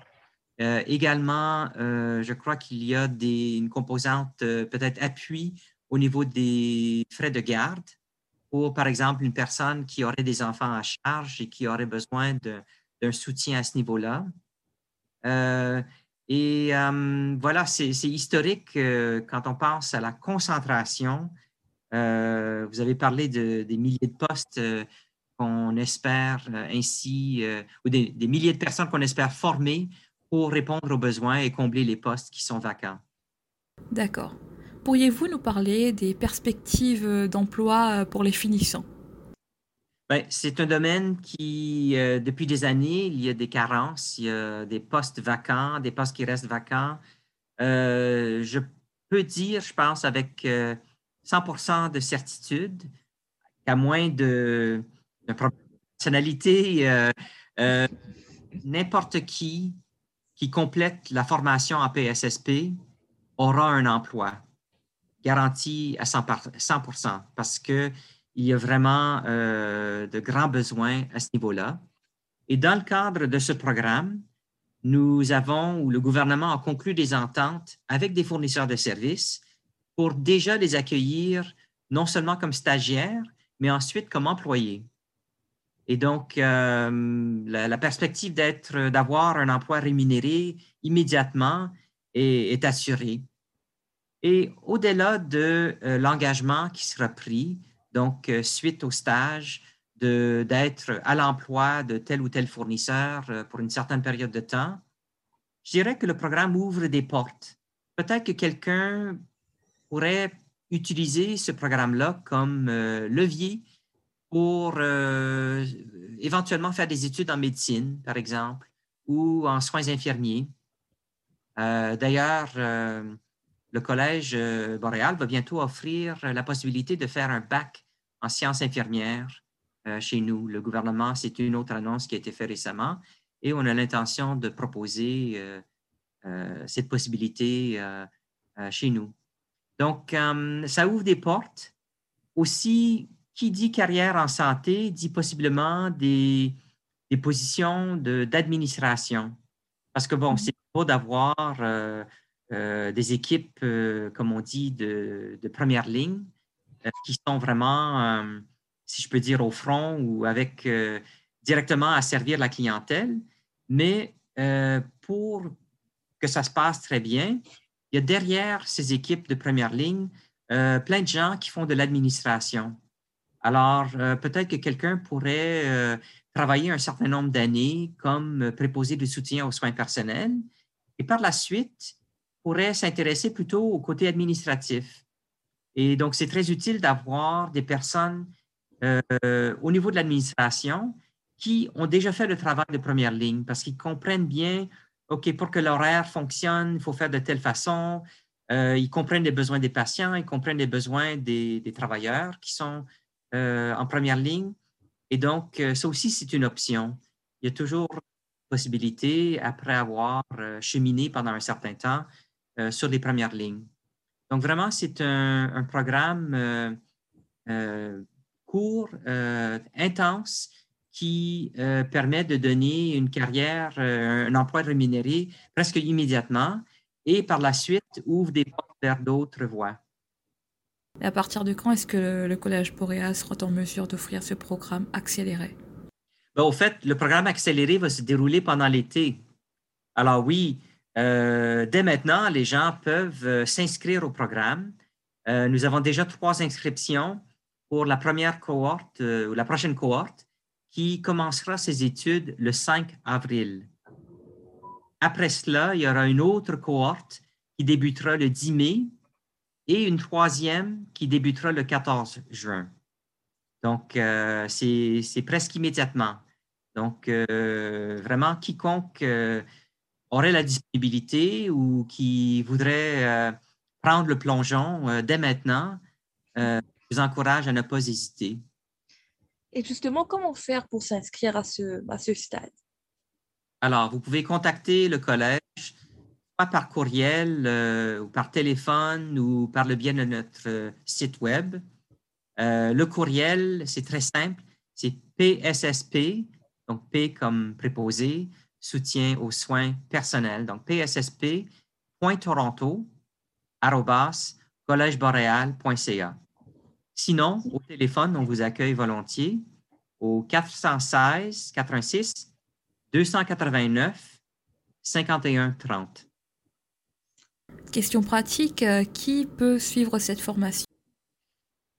également, 0.58 1.68
je 1.76 2.32
crois 2.32 2.56
qu'il 2.56 2.84
y 2.84 2.94
a 2.94 3.08
des, 3.08 3.56
une 3.56 3.68
composante 3.68 4.36
peut-être 4.38 5.02
appui 5.02 5.60
au 5.90 5.98
niveau 5.98 6.24
des 6.24 7.04
frais 7.10 7.30
de 7.30 7.40
garde 7.40 7.84
pour, 8.54 8.72
par 8.72 8.86
exemple, 8.86 9.24
une 9.24 9.32
personne 9.32 9.84
qui 9.84 10.04
aurait 10.04 10.22
des 10.22 10.40
enfants 10.40 10.72
à 10.72 10.82
charge 10.82 11.40
et 11.40 11.48
qui 11.48 11.66
aurait 11.66 11.86
besoin 11.86 12.34
d'un 13.02 13.10
soutien 13.10 13.58
à 13.58 13.64
ce 13.64 13.76
niveau-là. 13.76 14.26
Euh, 15.26 15.82
et 16.28 16.68
euh, 16.72 17.36
voilà, 17.40 17.66
c'est 17.66 17.88
historique 17.88 18.76
euh, 18.76 19.20
quand 19.22 19.48
on 19.48 19.56
pense 19.56 19.92
à 19.92 20.00
la 20.00 20.12
concentration. 20.12 21.30
Vous 21.94 22.80
avez 22.80 22.94
parlé 22.94 23.28
de, 23.28 23.62
des 23.62 23.76
milliers 23.76 23.98
de 24.02 24.26
postes 24.26 24.60
qu'on 25.38 25.76
espère 25.76 26.48
ainsi, 26.52 27.44
ou 27.84 27.88
des, 27.88 28.10
des, 28.10 28.26
milliers 28.26 28.52
de 28.52 28.58
personnes 28.58 28.88
qu'on 28.88 29.00
espère 29.00 29.32
former 29.32 29.88
pour 30.30 30.50
répondre 30.50 30.90
aux 30.90 30.98
besoins 30.98 31.38
et 31.38 31.50
combler 31.50 31.84
les 31.84 31.96
postes 31.96 32.30
qui 32.30 32.44
sont 32.44 32.58
vacants. 32.58 32.98
D'accord. 33.92 34.34
Pourriez-vous 34.84 35.28
nous 35.28 35.38
parler 35.38 35.92
des 35.92 36.12
perspectives 36.12 37.28
d'emploi 37.28 37.90
euh, 37.90 38.04
pour 38.04 38.22
les 38.22 38.32
finissants? 38.32 38.84
Ben, 40.10 40.24
c'est 40.28 40.60
un 40.60 40.66
domaine 40.66 41.18
qui, 41.22 41.94
euh, 41.96 42.20
depuis 42.20 42.46
des 42.46 42.64
années, 42.66 43.06
il 43.06 43.18
y 43.24 43.30
a 43.30 43.32
des 43.32 43.48
carences, 43.48 44.18
il 44.18 44.24
y 44.24 44.30
a 44.30 44.66
des 44.66 44.80
postes 44.80 45.20
vacants, 45.20 45.80
des 45.80 45.90
postes 45.90 46.14
qui 46.14 46.26
restent 46.26 46.46
vacants. 46.46 46.98
Euh, 47.62 48.42
je 48.42 48.58
peux 49.08 49.22
dire, 49.22 49.62
je 49.62 49.72
pense, 49.72 50.04
avec 50.04 50.46
100% 51.24 51.90
de 51.90 52.00
certitude 52.00 52.82
qu'à 53.64 53.76
moins 53.76 54.08
de, 54.08 54.82
de 55.26 55.34
personnalité, 55.98 57.10
n'importe 58.64 59.24
qui 59.24 59.74
qui 60.34 60.50
complète 60.50 61.10
la 61.10 61.24
formation 61.24 61.78
en 61.78 61.88
PSSP 61.88 62.72
aura 63.36 63.70
un 63.70 63.86
emploi 63.86 64.34
garantie 65.24 65.96
à 65.98 66.04
100% 66.04 67.22
parce 67.34 67.58
qu'il 67.58 67.92
y 68.36 68.52
a 68.52 68.56
vraiment 68.56 69.22
euh, 69.24 70.06
de 70.06 70.20
grands 70.20 70.48
besoins 70.48 71.04
à 71.14 71.20
ce 71.20 71.28
niveau-là. 71.32 71.80
Et 72.48 72.56
dans 72.56 72.74
le 72.74 72.84
cadre 72.84 73.26
de 73.26 73.38
ce 73.38 73.52
programme, 73.52 74.20
nous 74.82 75.32
avons, 75.32 75.80
ou 75.80 75.90
le 75.90 75.98
gouvernement 75.98 76.52
a 76.52 76.58
conclu 76.58 76.92
des 76.92 77.14
ententes 77.14 77.78
avec 77.88 78.12
des 78.12 78.22
fournisseurs 78.22 78.66
de 78.66 78.76
services 78.76 79.40
pour 79.96 80.14
déjà 80.14 80.56
les 80.56 80.74
accueillir 80.74 81.54
non 81.90 82.06
seulement 82.06 82.36
comme 82.36 82.52
stagiaires, 82.52 83.22
mais 83.60 83.70
ensuite 83.70 84.08
comme 84.08 84.26
employés. 84.26 84.84
Et 85.86 85.96
donc, 85.96 86.38
euh, 86.38 87.42
la, 87.46 87.78
perspective 87.78 88.32
d'être, 88.32 88.88
d'avoir 88.88 89.36
un 89.36 89.48
emploi 89.48 89.80
rémunéré 89.80 90.56
immédiatement 90.82 91.70
est 92.14 92.64
assurée. 92.64 93.20
Et 94.22 94.52
au-delà 94.62 95.18
de 95.18 95.76
euh, 95.82 95.98
l'engagement 95.98 96.70
qui 96.70 96.86
sera 96.86 97.08
pris, 97.08 97.58
donc 97.92 98.28
euh, 98.28 98.42
suite 98.42 98.84
au 98.84 98.90
stage, 98.90 99.62
d'être 100.00 101.00
à 101.04 101.14
l'emploi 101.14 101.82
de 101.82 101.96
tel 101.96 102.20
ou 102.20 102.28
tel 102.28 102.46
fournisseur 102.46 103.46
pour 103.48 103.60
une 103.60 103.70
certaine 103.70 104.02
période 104.02 104.30
de 104.30 104.40
temps, 104.40 104.78
je 105.62 105.70
dirais 105.70 105.96
que 105.96 106.04
le 106.04 106.14
programme 106.14 106.56
ouvre 106.56 106.88
des 106.88 107.00
portes. 107.00 107.58
Peut-être 107.96 108.24
que 108.24 108.32
quelqu'un 108.32 109.18
pourrait 109.88 110.32
utiliser 110.70 111.36
ce 111.36 111.52
programme-là 111.52 112.22
comme 112.24 112.66
levier 112.66 113.62
pour 114.30 114.80
éventuellement 116.18 116.72
faire 116.72 116.88
des 116.88 117.06
études 117.06 117.30
en 117.30 117.36
médecine, 117.36 118.00
par 118.02 118.16
exemple, 118.16 118.70
ou 119.06 119.46
en 119.46 119.60
soins 119.60 119.88
infirmiers. 119.88 120.48
D'ailleurs, 121.56 122.50
le 122.56 123.80
Collège 123.80 124.36
Boréal 124.80 125.16
va 125.16 125.26
bientôt 125.26 125.60
offrir 125.60 126.18
la 126.22 126.42
possibilité 126.42 126.96
de 126.96 127.06
faire 127.06 127.30
un 127.30 127.40
bac 127.40 127.86
en 128.22 128.28
sciences 128.28 128.62
infirmières 128.62 129.44
chez 130.00 130.20
nous. 130.20 130.48
Le 130.48 130.60
gouvernement, 130.60 131.14
c'est 131.14 131.38
une 131.38 131.54
autre 131.54 131.72
annonce 131.72 132.06
qui 132.06 132.14
a 132.14 132.18
été 132.18 132.32
faite 132.32 132.48
récemment 132.48 132.98
et 133.42 133.52
on 133.52 133.60
a 133.60 133.74
l'intention 133.74 134.34
de 134.34 134.48
proposer 134.48 135.40
cette 136.66 136.88
possibilité 136.88 137.78
chez 138.70 138.90
nous. 138.90 139.12
Donc, 139.78 140.16
ça 140.66 140.86
ouvre 140.86 141.02
des 141.02 141.16
portes. 141.16 141.74
Aussi, 142.36 143.08
qui 143.34 143.50
dit 143.50 143.70
carrière 143.70 144.16
en 144.16 144.28
santé 144.28 144.90
dit 144.90 145.08
possiblement 145.08 145.90
des, 145.90 146.54
des 147.10 147.16
positions 147.16 147.96
d'administration. 147.96 149.36
Parce 149.92 150.06
que, 150.06 150.14
bon, 150.14 150.34
mm-hmm. 150.34 150.38
c'est 150.38 150.54
beau 150.74 150.84
d'avoir 150.84 151.56
euh, 151.60 152.04
euh, 152.52 152.92
des 152.92 153.12
équipes, 153.12 153.58
euh, 153.62 154.10
comme 154.10 154.32
on 154.32 154.40
dit, 154.40 154.70
de, 154.70 155.38
de 155.40 155.48
première 155.48 155.88
ligne, 155.88 156.22
qui 157.06 157.16
sont 157.26 157.38
vraiment, 157.38 158.22
si 158.84 159.00
je 159.00 159.08
peux 159.08 159.20
dire, 159.20 159.42
au 159.42 159.50
front 159.50 159.98
ou 160.00 160.26
avec 160.26 160.68
directement 161.42 161.90
à 161.90 162.02
servir 162.02 162.38
la 162.38 162.50
clientèle. 162.50 163.18
Mais 163.70 164.14
pour 165.00 165.46
que 166.18 166.26
ça 166.26 166.42
se 166.42 166.50
passe 166.50 166.82
très 166.82 167.00
bien, 167.00 167.40
il 167.94 167.98
y 167.98 167.98
a 167.98 168.00
derrière 168.00 168.66
ces 168.66 168.92
équipes 168.92 169.28
de 169.28 169.36
première 169.36 169.72
ligne 169.72 170.08
plein 170.48 171.00
de 171.00 171.06
gens 171.06 171.36
qui 171.36 171.48
font 171.48 171.64
de 171.64 171.74
l'administration. 171.74 172.74
Alors, 173.40 173.88
peut-être 174.20 174.48
que 174.48 174.56
quelqu'un 174.56 174.96
pourrait 174.96 176.00
travailler 176.34 176.72
un 176.72 176.78
certain 176.78 177.06
nombre 177.06 177.28
d'années 177.28 177.92
comme 177.98 178.50
préposé 178.56 178.96
de 178.96 179.06
soutien 179.06 179.46
aux 179.46 179.52
soins 179.52 179.70
personnels 179.70 180.34
et 180.98 181.04
par 181.04 181.20
la 181.20 181.30
suite 181.30 181.94
pourrait 182.42 182.74
s'intéresser 182.74 183.32
plutôt 183.32 183.62
au 183.62 183.78
côté 183.78 184.08
administratif. 184.08 185.04
Et 185.76 185.94
donc, 185.94 186.16
c'est 186.16 186.26
très 186.26 186.50
utile 186.50 186.80
d'avoir 186.80 187.52
des 187.52 187.62
personnes 187.62 188.26
euh, 188.82 189.54
au 189.62 189.70
niveau 189.70 189.92
de 189.92 189.96
l'administration 189.96 190.96
qui 191.38 191.68
ont 191.74 191.86
déjà 191.86 192.12
fait 192.12 192.26
le 192.26 192.36
travail 192.36 192.66
de 192.70 192.78
première 192.78 193.12
ligne 193.12 193.44
parce 193.44 193.62
qu'ils 193.62 193.76
comprennent 193.76 194.26
bien, 194.26 194.68
OK, 195.08 195.36
pour 195.36 195.50
que 195.50 195.58
l'horaire 195.58 196.08
fonctionne, 196.08 196.74
il 196.74 196.80
faut 196.80 196.92
faire 196.92 197.10
de 197.10 197.18
telle 197.18 197.40
façon. 197.40 198.02
Euh, 198.50 198.76
ils 198.76 198.90
comprennent 198.90 199.24
les 199.24 199.32
besoins 199.32 199.58
des 199.58 199.68
patients, 199.68 200.14
ils 200.14 200.24
comprennent 200.24 200.58
les 200.58 200.66
besoins 200.66 201.16
des, 201.16 201.72
travailleurs 201.74 202.38
qui 202.40 202.54
sont 202.54 202.84
euh, 203.34 203.74
en 203.74 203.86
première 203.86 204.16
ligne. 204.16 204.52
Et 205.10 205.18
donc, 205.18 205.60
euh, 205.60 205.74
ça 205.74 205.88
aussi, 205.88 206.10
c'est 206.10 206.32
une 206.32 206.44
option. 206.44 206.98
Il 207.42 207.48
y 207.48 207.52
a 207.52 207.54
toujours 207.54 207.88
possibilité, 208.48 209.40
après 209.40 209.74
avoir 209.74 210.22
euh, 210.38 210.60
cheminé 210.60 211.10
pendant 211.10 211.32
un 211.32 211.40
certain 211.40 211.74
temps, 211.74 212.04
sur 212.70 212.88
les 212.88 213.00
premières 213.00 213.34
lignes. 213.34 213.64
Donc, 214.30 214.40
vraiment, 214.40 214.70
c'est 214.70 215.00
un, 215.00 215.66
programme 215.68 216.78
court, 218.46 218.88
intense, 219.74 220.50
qui 220.94 221.52
permet 221.90 222.22
de 222.22 222.36
donner 222.36 222.94
une 222.94 223.10
carrière, 223.10 223.72
un 223.78 224.32
emploi 224.36 224.62
rémunéré 224.62 225.28
presque 225.54 225.76
immédiatement 225.76 226.60
et 227.04 227.24
par 227.24 227.40
la 227.40 227.52
suite 227.52 227.82
ouvre 228.06 228.30
des 228.30 228.44
portes 228.44 228.78
vers 228.80 229.00
d'autres 229.00 229.44
voies. 229.44 229.76
À 231.00 231.10
partir 231.10 231.42
de 231.42 231.52
quand 231.52 231.72
est-ce 231.72 231.86
que 231.86 232.26
le 232.26 232.36
Collège 232.36 232.74
Boréal 232.74 233.16
sera 233.16 233.34
en 233.42 233.50
mesure 233.50 233.88
d'offrir 233.88 234.22
ce 234.22 234.34
programme 234.34 234.86
accéléré? 234.92 235.56
Ben, 236.36 236.44
au 236.44 236.52
fait, 236.52 236.84
le 236.84 236.96
programme 236.96 237.26
accéléré 237.26 237.78
va 237.78 237.90
se 237.90 238.02
dérouler 238.02 238.40
pendant 238.40 238.68
l'été. 238.68 239.20
Alors 239.96 240.24
oui, 240.24 240.60
euh, 240.96 241.66
dès 241.66 241.82
maintenant, 241.82 242.28
les 242.28 242.44
gens 242.44 242.76
peuvent 242.82 243.26
euh, 243.26 243.46
s'inscrire 243.46 244.04
au 244.04 244.10
programme. 244.10 244.72
Euh, 245.28 245.48
nous 245.48 245.64
avons 245.64 245.80
déjà 245.80 246.04
trois 246.04 246.42
inscriptions 246.42 247.20
pour 247.68 247.86
la 247.86 247.96
première 247.96 248.40
cohorte 248.40 249.00
ou 249.00 249.34
la 249.34 249.44
prochaine 249.44 249.74
cohorte 249.74 250.28
qui 250.74 251.00
commencera 251.00 251.56
ses 251.56 251.84
études 251.84 252.34
le 252.36 252.50
5 252.50 252.98
avril. 253.04 253.68
Après 255.00 255.28
cela, 255.28 255.76
il 255.76 255.82
y 255.82 255.88
aura 255.88 256.08
une 256.08 256.20
autre 256.20 256.56
cohorte 256.56 257.22
qui 257.56 257.64
débutera 257.64 258.16
le 258.16 258.28
10 258.28 258.52
mai 258.52 258.86
et 259.68 259.86
une 259.86 259.98
troisième 259.98 260.84
qui 260.92 261.06
débutera 261.06 261.52
le 261.52 261.62
14 261.62 262.22
juin. 262.28 262.68
Donc, 263.62 263.96
euh, 263.96 264.48
c'est 264.48 265.22
presque 265.24 265.54
immédiatement. 265.54 266.16
Donc, 266.74 267.06
euh, 267.06 268.00
vraiment, 268.02 268.34
quiconque 268.34 269.00
euh, 269.02 269.42
aurait 270.10 270.32
la 270.32 270.42
disponibilité 270.42 271.50
ou 271.50 271.86
qui 271.88 272.42
voudrait 272.42 273.38
prendre 273.80 274.08
le 274.08 274.18
plongeon 274.18 275.02
dès 275.02 275.18
maintenant, 275.18 275.78
je 276.34 276.60
vous 276.90 276.98
encourage 276.98 277.46
à 277.46 277.52
ne 277.52 277.62
pas 277.62 277.78
hésiter. 277.78 278.40
Et 279.54 279.64
justement, 279.64 280.04
comment 280.04 280.34
faire 280.34 280.68
pour 280.68 280.82
s'inscrire 280.82 281.36
à 281.36 281.44
ce, 281.44 281.80
stade? 282.14 282.50
Alors, 283.60 283.90
vous 283.90 284.00
pouvez 284.00 284.24
contacter 284.24 284.88
le 284.88 284.98
collège 284.98 285.40
par 286.36 286.68
courriel 286.68 287.46
euh, 287.46 288.00
ou 288.00 288.08
par 288.08 288.32
téléphone 288.32 289.16
ou 289.18 289.46
par 289.48 289.66
le 289.66 289.76
biais 289.76 289.92
de 289.92 290.04
notre 290.04 290.48
euh, 290.48 290.72
site 290.84 291.20
web. 291.20 291.56
Euh, 292.40 292.72
le 292.74 292.86
courriel, 292.86 293.62
c'est 293.66 293.86
très 293.86 294.00
simple, 294.00 294.42
c'est 294.74 294.94
PSSP, 295.16 296.26
donc 296.68 296.90
P 296.90 297.14
comme 297.14 297.54
préposé, 297.56 298.28
soutien 298.58 299.16
aux 299.18 299.30
soins 299.30 299.74
personnels, 299.88 300.44
donc 300.44 300.64
pssp.toronto, 300.64 301.48
collègeboréal.ca. 304.66 306.16
Sinon, 306.94 307.42
au 307.52 307.58
téléphone, 307.58 308.16
on 308.16 308.24
vous 308.24 308.40
accueille 308.40 308.72
volontiers 308.72 309.40
au 310.00 310.22
416 310.22 311.52
86 311.52 312.32
289 312.92 314.20
51 314.82 315.52
30. 315.52 316.06
Question 317.72 318.02
pratique, 318.02 318.62
euh, 318.62 318.84
qui 318.84 319.26
peut 319.26 319.58
suivre 319.58 319.98
cette 319.98 320.20
formation? 320.20 320.66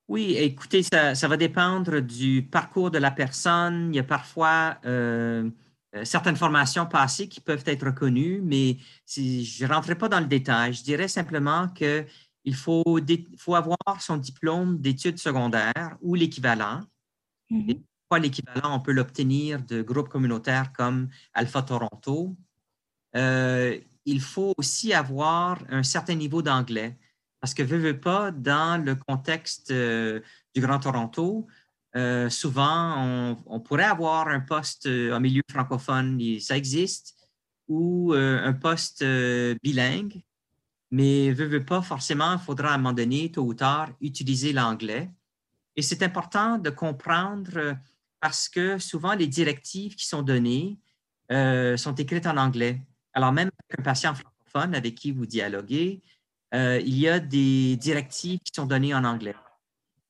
Oui, 0.07 0.35
écoutez, 0.37 0.83
ça, 0.83 1.13
va 1.27 1.37
dépendre 1.37 1.99
du 1.99 2.43
parcours 2.43 2.91
de 2.91 2.97
la 2.97 3.11
personne. 3.11 3.93
Il 3.93 3.95
y 3.95 3.99
a 3.99 4.03
parfois 4.03 4.77
euh, 4.85 5.49
euh, 5.95 6.05
certaines 6.05 6.35
formations 6.35 6.85
passées 6.85 7.27
qui 7.27 7.39
peuvent 7.39 7.63
être 7.65 7.85
reconnues, 7.85 8.41
mais 8.43 8.77
si, 9.05 9.45
je 9.45 9.65
ne 9.65 9.71
rentrerai 9.71 9.95
pas 9.95 10.09
dans 10.09 10.19
le 10.19 10.27
détail. 10.27 10.73
Je 10.73 10.83
dirais 10.83 11.07
simplement 11.07 11.69
qu'il 12.45 12.55
faut, 12.55 12.99
faut 13.37 13.55
avoir 13.55 13.77
son 13.99 14.17
diplôme 14.17 14.79
d'études 14.79 15.17
secondaires 15.17 15.97
ou 16.01 16.15
l'équivalent. 16.15 16.81
Mm 17.49 17.73
l'équivalent, 18.17 18.73
on 18.73 18.79
peut 18.79 18.93
l'obtenir 18.93 19.61
de 19.61 19.81
groupes 19.81 20.07
communautaires 20.07 20.71
comme 20.71 21.09
Alpha 21.33 21.63
Toronto 21.63 22.37
il 24.05 24.21
faut 24.21 24.53
aussi 24.57 24.93
avoir 24.93 25.61
un 25.69 25.83
certain 25.83 26.15
niveau 26.15 26.41
d'anglais. 26.41 26.97
Parce 27.41 27.53
que, 27.53 27.63
veux, 27.63 27.77
veux 27.77 27.99
pas, 27.99 28.31
dans 28.31 28.83
le 28.83 28.95
contexte 28.95 29.71
euh, 29.71 30.21
du 30.55 30.61
Grand 30.61 30.79
Toronto, 30.79 31.47
euh, 31.95 32.29
souvent, 32.29 33.35
on, 33.45 33.59
pourrait 33.59 33.83
avoir 33.83 34.27
un 34.27 34.39
poste 34.39 34.87
en 34.87 35.19
milieu 35.19 35.41
francophone, 35.49 36.19
ça 36.39 36.57
existe, 36.57 37.15
ou 37.67 38.13
euh, 38.13 38.43
un 38.43 38.53
poste 38.53 39.03
bilingue, 39.63 40.23
mais 40.91 41.31
veux, 41.31 41.45
veux 41.45 41.65
pas, 41.65 41.81
forcément, 41.81 42.33
il 42.33 42.39
faudra 42.39 42.69
à 42.69 42.73
un 42.75 42.77
moment 42.77 42.93
donné, 42.93 43.31
tôt 43.31 43.43
ou 43.43 43.53
tard, 43.53 43.89
utiliser 44.01 44.53
l'anglais. 44.53 45.11
Et 45.75 45.81
c'est 45.81 46.03
important 46.03 46.57
de 46.57 46.69
comprendre 46.69 47.75
parce 48.19 48.47
que 48.47 48.77
souvent, 48.77 49.13
les 49.13 49.27
directives 49.27 49.95
qui 49.95 50.07
sont 50.07 50.21
données 50.21 50.79
sont 51.29 51.95
écrites 51.95 52.27
en 52.27 52.37
anglais. 52.37 52.81
Alors, 53.13 53.31
même 53.31 53.49
avec 53.59 53.79
un 53.79 53.83
patient 53.83 54.13
francophone 54.13 54.75
avec 54.75 54.95
qui 54.95 55.11
vous 55.11 55.25
dialoguez, 55.25 56.01
euh, 56.53 56.79
il 56.85 56.97
y 56.97 57.07
a 57.07 57.19
des 57.19 57.75
directives 57.75 58.39
qui 58.39 58.51
sont 58.55 58.65
données 58.65 58.93
en 58.93 59.03
anglais. 59.03 59.35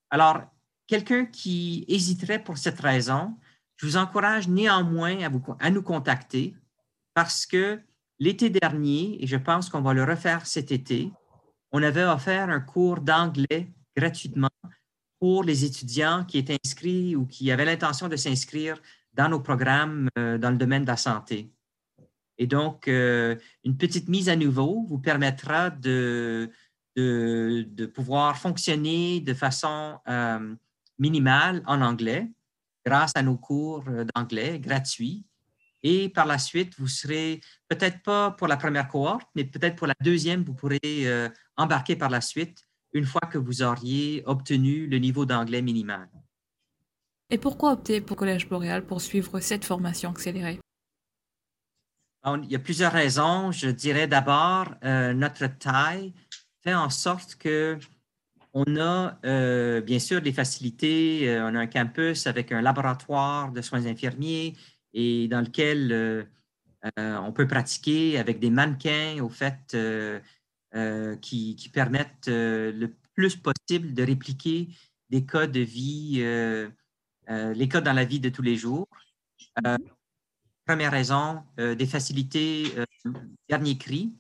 Alors, 0.10 0.42
quelqu'un 0.88 1.26
qui 1.26 1.86
hésiterait 1.88 2.44
pour 2.44 2.58
cette 2.58 2.80
raison, 2.80 3.36
je 3.78 3.86
vous 3.86 3.98
encourage 3.98 4.48
néanmoins 4.48 5.18
à 5.60 5.70
nous 5.70 5.82
contacter 5.82 6.56
parce 7.14 7.46
que 7.46 7.82
l'été 8.20 8.50
dernier, 8.50 9.24
et 9.24 9.28
je 9.28 9.38
pense 9.38 9.70
qu'on 9.70 9.82
va 9.82 9.94
le 9.94 10.04
refaire 10.04 10.46
cet 10.46 10.72
été, 10.72 11.12
on 11.72 11.84
avait 11.84 12.04
offert 12.04 12.50
un 12.50 12.62
cours 12.62 13.02
d'anglais 13.02 13.74
gratuitement 13.96 14.50
pour 15.20 15.44
les 15.44 15.66
étudiants 15.66 16.26
qui 16.26 16.38
étaient 16.38 16.58
inscrits 16.64 17.16
ou 17.16 17.26
qui 17.26 17.52
avaient 17.52 17.66
l'intention 17.66 18.08
de 18.08 18.16
s'inscrire 18.16 18.82
dans 19.14 19.30
nos 19.30 19.40
programmes 19.40 20.10
euh, 20.18 20.38
dans 20.38 20.52
le 20.52 20.58
domaine 20.58 20.84
de 20.84 20.90
la 20.90 20.98
santé. 20.98 21.52
Et 22.38 22.48
donc, 22.48 22.88
euh, 22.88 23.36
une 23.64 23.78
petite 23.78 24.10
mise 24.10 24.28
à 24.28 24.36
niveau 24.36 24.86
vous 24.88 25.00
permettra 25.00 25.70
de, 25.70 26.52
pouvoir 27.94 28.38
fonctionner 28.38 29.22
de 29.22 29.34
façon 29.34 30.00
euh, 30.08 30.56
minimale 31.00 31.64
en 31.66 31.82
anglais 31.82 32.30
grâce 32.86 33.14
à 33.16 33.24
nos 33.24 33.38
cours 33.38 33.84
d'anglais 34.14 34.60
gratuits. 34.60 35.26
Et 35.88 36.10
par 36.10 36.26
la 36.26 36.40
suite, 36.40 36.74
vous 36.80 36.88
serez 36.88 37.42
peut-être 37.68 38.02
pas 38.02 38.32
pour 38.32 38.48
la 38.48 38.58
première 38.58 38.88
cohorte, 38.88 39.28
mais 39.36 39.44
peut-être 39.44 39.76
pour 39.76 39.86
la 39.86 39.94
deuxième, 40.02 40.44
vous 40.44 40.56
pourrez 40.56 40.80
euh, 40.84 41.30
embarquer 41.58 41.96
par 41.96 42.10
la 42.10 42.22
suite 42.22 42.66
une 42.94 43.06
fois 43.06 43.22
que 43.22 43.38
vous 43.38 43.62
auriez 43.62 44.24
obtenu 44.26 44.88
le 44.88 44.98
niveau 44.98 45.28
d'anglais 45.28 45.62
minimal. 45.62 46.10
Et 47.30 47.38
pourquoi 47.38 47.74
opter 47.74 48.02
pour 48.02 48.18
Collège 48.18 48.50
Boréal 48.50 48.84
pour 48.84 49.00
suivre 49.00 49.40
cette 49.40 49.64
formation 49.64 50.10
accélérée? 50.10 50.60
Il 52.26 52.52
y 52.52 52.56
a 52.56 52.60
plusieurs 52.60 52.92
raisons. 52.92 53.52
Je 53.52 53.70
dirais 53.70 54.08
d'abord, 54.08 54.74
euh, 54.84 55.14
notre 55.14 55.46
taille 55.46 56.16
fait 56.64 56.74
en 56.74 56.90
sorte 56.90 57.36
que 57.36 57.78
on 58.58 58.78
a 58.78 59.20
euh, 59.26 59.82
bien 59.82 60.00
sûr 60.00 60.20
des 60.20 60.34
facilités. 60.34 61.30
Euh, 61.30 61.48
on 61.48 61.54
a 61.54 61.60
un 61.60 61.68
campus 61.68 62.26
avec 62.26 62.52
un 62.52 62.62
laboratoire 62.62 63.52
de 63.52 63.62
soins 63.62 63.86
infirmiers 63.86 64.56
et 64.96 65.28
dans 65.28 65.42
lequel 65.42 66.28
on 66.98 67.32
peut 67.32 67.48
pratiquer 67.48 68.18
avec 68.18 68.40
des 68.40 68.50
mannequins 68.50 69.22
au 69.22 69.30
fait 69.30 69.78
qui, 71.22 71.56
qui, 71.56 71.70
permettent 71.70 72.28
le 72.28 72.88
plus 73.14 73.36
possible 73.36 73.94
de 73.94 74.04
répliquer 74.04 74.70
des 75.12 75.26
cas 75.26 75.46
de 75.46 75.60
vie 75.60 76.24
euh, 77.30 77.54
les 77.54 77.68
cas 77.68 77.82
dans 77.82 77.94
la 77.94 78.06
vie 78.06 78.20
de 78.20 78.30
tous 78.30 78.42
les 78.42 78.56
jours. 78.56 78.88
Euh, 79.66 79.78
première 80.66 80.92
raison, 80.92 81.44
euh, 81.60 81.76
des 81.76 81.86
facilités 81.86 82.74
dernier 83.50 83.78
cri. 83.78 84.14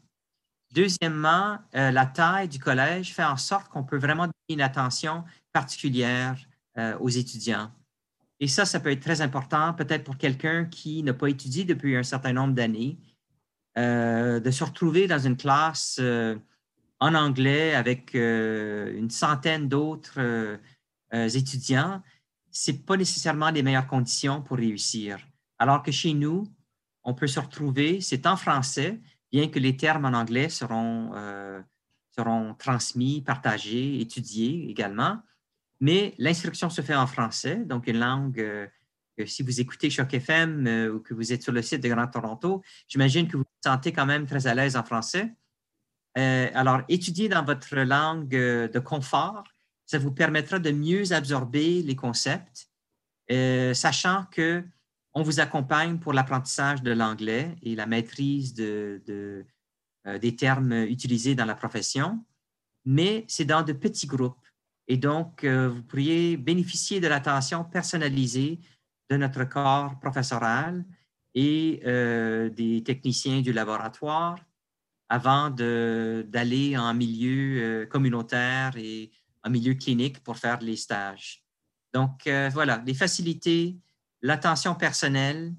Deuxièmement, 0.73 1.59
la 1.73 2.05
taille 2.05 2.49
du 2.49 2.59
collège 2.59 3.13
fait 3.13 3.23
en 3.23 3.37
sorte 3.37 3.69
qu'on 3.69 3.83
peut 3.83 3.97
vraiment 3.97 4.23
donner 4.23 4.33
une 4.49 4.61
attention 4.61 5.23
particulière 5.53 6.37
aux 6.99 7.07
étudiants. 7.07 7.71
Et 8.45 8.47
ça, 8.47 8.65
ça 8.65 8.79
peut 8.79 8.91
être 8.91 9.01
très 9.01 9.21
important, 9.21 9.73
peut-être 9.73 10.03
pour 10.03 10.17
quelqu'un 10.17 10.65
qui 10.65 11.01
n'a 11.01 11.15
pas 11.15 11.29
étudié 11.29 11.63
depuis 11.63 11.95
un 11.97 12.03
certain 12.03 12.31
nombre 12.31 12.53
d'années, 12.53 12.99
de 13.75 14.51
se 14.51 14.63
retrouver 14.63 15.07
dans 15.07 15.17
une 15.17 15.35
classe 15.35 15.99
en 16.99 17.15
anglais 17.15 17.73
avec 17.73 18.13
une 18.13 19.09
centaine 19.09 19.67
d'autres 19.67 20.59
étudiants 21.11 22.03
c'est 22.57 22.85
pas 22.85 22.95
nécessairement 22.95 23.49
les 23.49 23.63
meilleures 23.63 23.85
conditions 23.85 24.41
pour 24.41 24.55
réussir. 24.55 25.19
Alors 25.59 25.83
que 25.83 25.91
chez 25.91 26.13
nous, 26.13 26.47
on 27.03 27.13
peut 27.13 27.27
se 27.27 27.41
retrouver, 27.41 27.99
c'est 27.99 28.25
en 28.25 28.37
français, 28.37 29.01
bien 29.29 29.49
que 29.49 29.59
les 29.59 29.75
termes 29.75 30.05
en 30.05 30.13
anglais 30.13 30.47
seront, 30.47 31.11
euh, 31.15 31.61
seront 32.15 32.53
transmis, 32.53 33.21
partagés, 33.21 33.99
étudiés 33.99 34.69
également, 34.69 35.19
mais 35.79 36.15
l'instruction 36.17 36.69
se 36.69 36.81
fait 36.81 36.95
en 36.95 37.07
français, 37.07 37.57
donc 37.57 37.87
une 37.87 37.99
langue 37.99 38.39
euh, 38.39 38.67
que 39.17 39.25
si 39.25 39.43
vous 39.43 39.61
écoutez 39.61 39.89
Choc 39.89 40.13
FM 40.13 40.67
euh, 40.67 40.93
ou 40.93 40.99
que 40.99 41.13
vous 41.13 41.31
êtes 41.31 41.41
sur 41.41 41.53
le 41.53 41.61
site 41.61 41.81
de 41.81 41.89
Grand 41.89 42.07
Toronto, 42.07 42.61
j'imagine 42.87 43.27
que 43.27 43.37
vous 43.37 43.43
vous 43.43 43.69
sentez 43.69 43.93
quand 43.93 44.05
même 44.05 44.25
très 44.25 44.47
à 44.47 44.53
l'aise 44.53 44.75
en 44.75 44.83
français. 44.83 45.33
alors, 46.15 46.81
étudier 46.87 47.27
dans 47.27 47.43
votre 47.43 47.75
langue 47.75 48.29
de 48.29 48.79
confort, 48.79 49.43
ça 49.85 49.99
vous 49.99 50.11
permettra 50.11 50.59
de 50.59 50.71
mieux 50.71 51.13
absorber 51.13 51.81
les 51.83 51.95
concepts, 51.95 52.69
euh, 53.31 53.73
sachant 53.73 54.25
que 54.31 54.63
on 55.13 55.23
vous 55.23 55.39
accompagne 55.39 55.97
pour 55.97 56.11
l'apprentissage 56.11 56.81
de 56.81 56.91
l'anglais 56.91 57.55
et 57.61 57.75
la 57.75 57.85
maîtrise 57.85 58.53
de, 58.53 59.45
euh, 60.05 60.19
des 60.19 60.35
termes 60.35 60.73
utilisés 60.73 61.35
dans 61.35 61.45
la 61.45 61.55
profession, 61.55 62.23
mais 62.83 63.23
c'est 63.29 63.45
dans 63.45 63.63
de 63.63 63.71
petits 63.71 64.07
groupes. 64.07 64.44
Et 64.87 64.97
donc, 64.97 65.43
euh, 65.43 65.69
vous 65.69 65.83
pourriez 65.83 66.37
bénéficier 66.37 66.99
de 66.99 67.07
l'attention 67.07 67.63
personnalisée 67.63 68.59
de 69.09 69.17
notre 69.17 69.43
corps 69.43 69.99
professoral 69.99 70.85
et 71.33 71.81
des 72.55 72.81
techniciens 72.85 73.41
du 73.41 73.51
laboratoire 73.51 74.39
avant 75.09 75.49
d'aller 75.49 76.77
en 76.77 76.93
milieu 76.93 77.85
communautaire 77.91 78.71
et 78.77 79.11
en 79.43 79.49
milieu 79.49 79.73
clinique 79.73 80.23
pour 80.23 80.37
faire 80.37 80.59
les 80.61 80.77
stages. 80.77 81.43
Donc, 81.93 82.27
euh, 82.27 82.49
voilà, 82.51 82.83
les 82.85 82.93
facilités, 82.93 83.77
l'attention 84.21 84.75
personnelle 84.75 85.53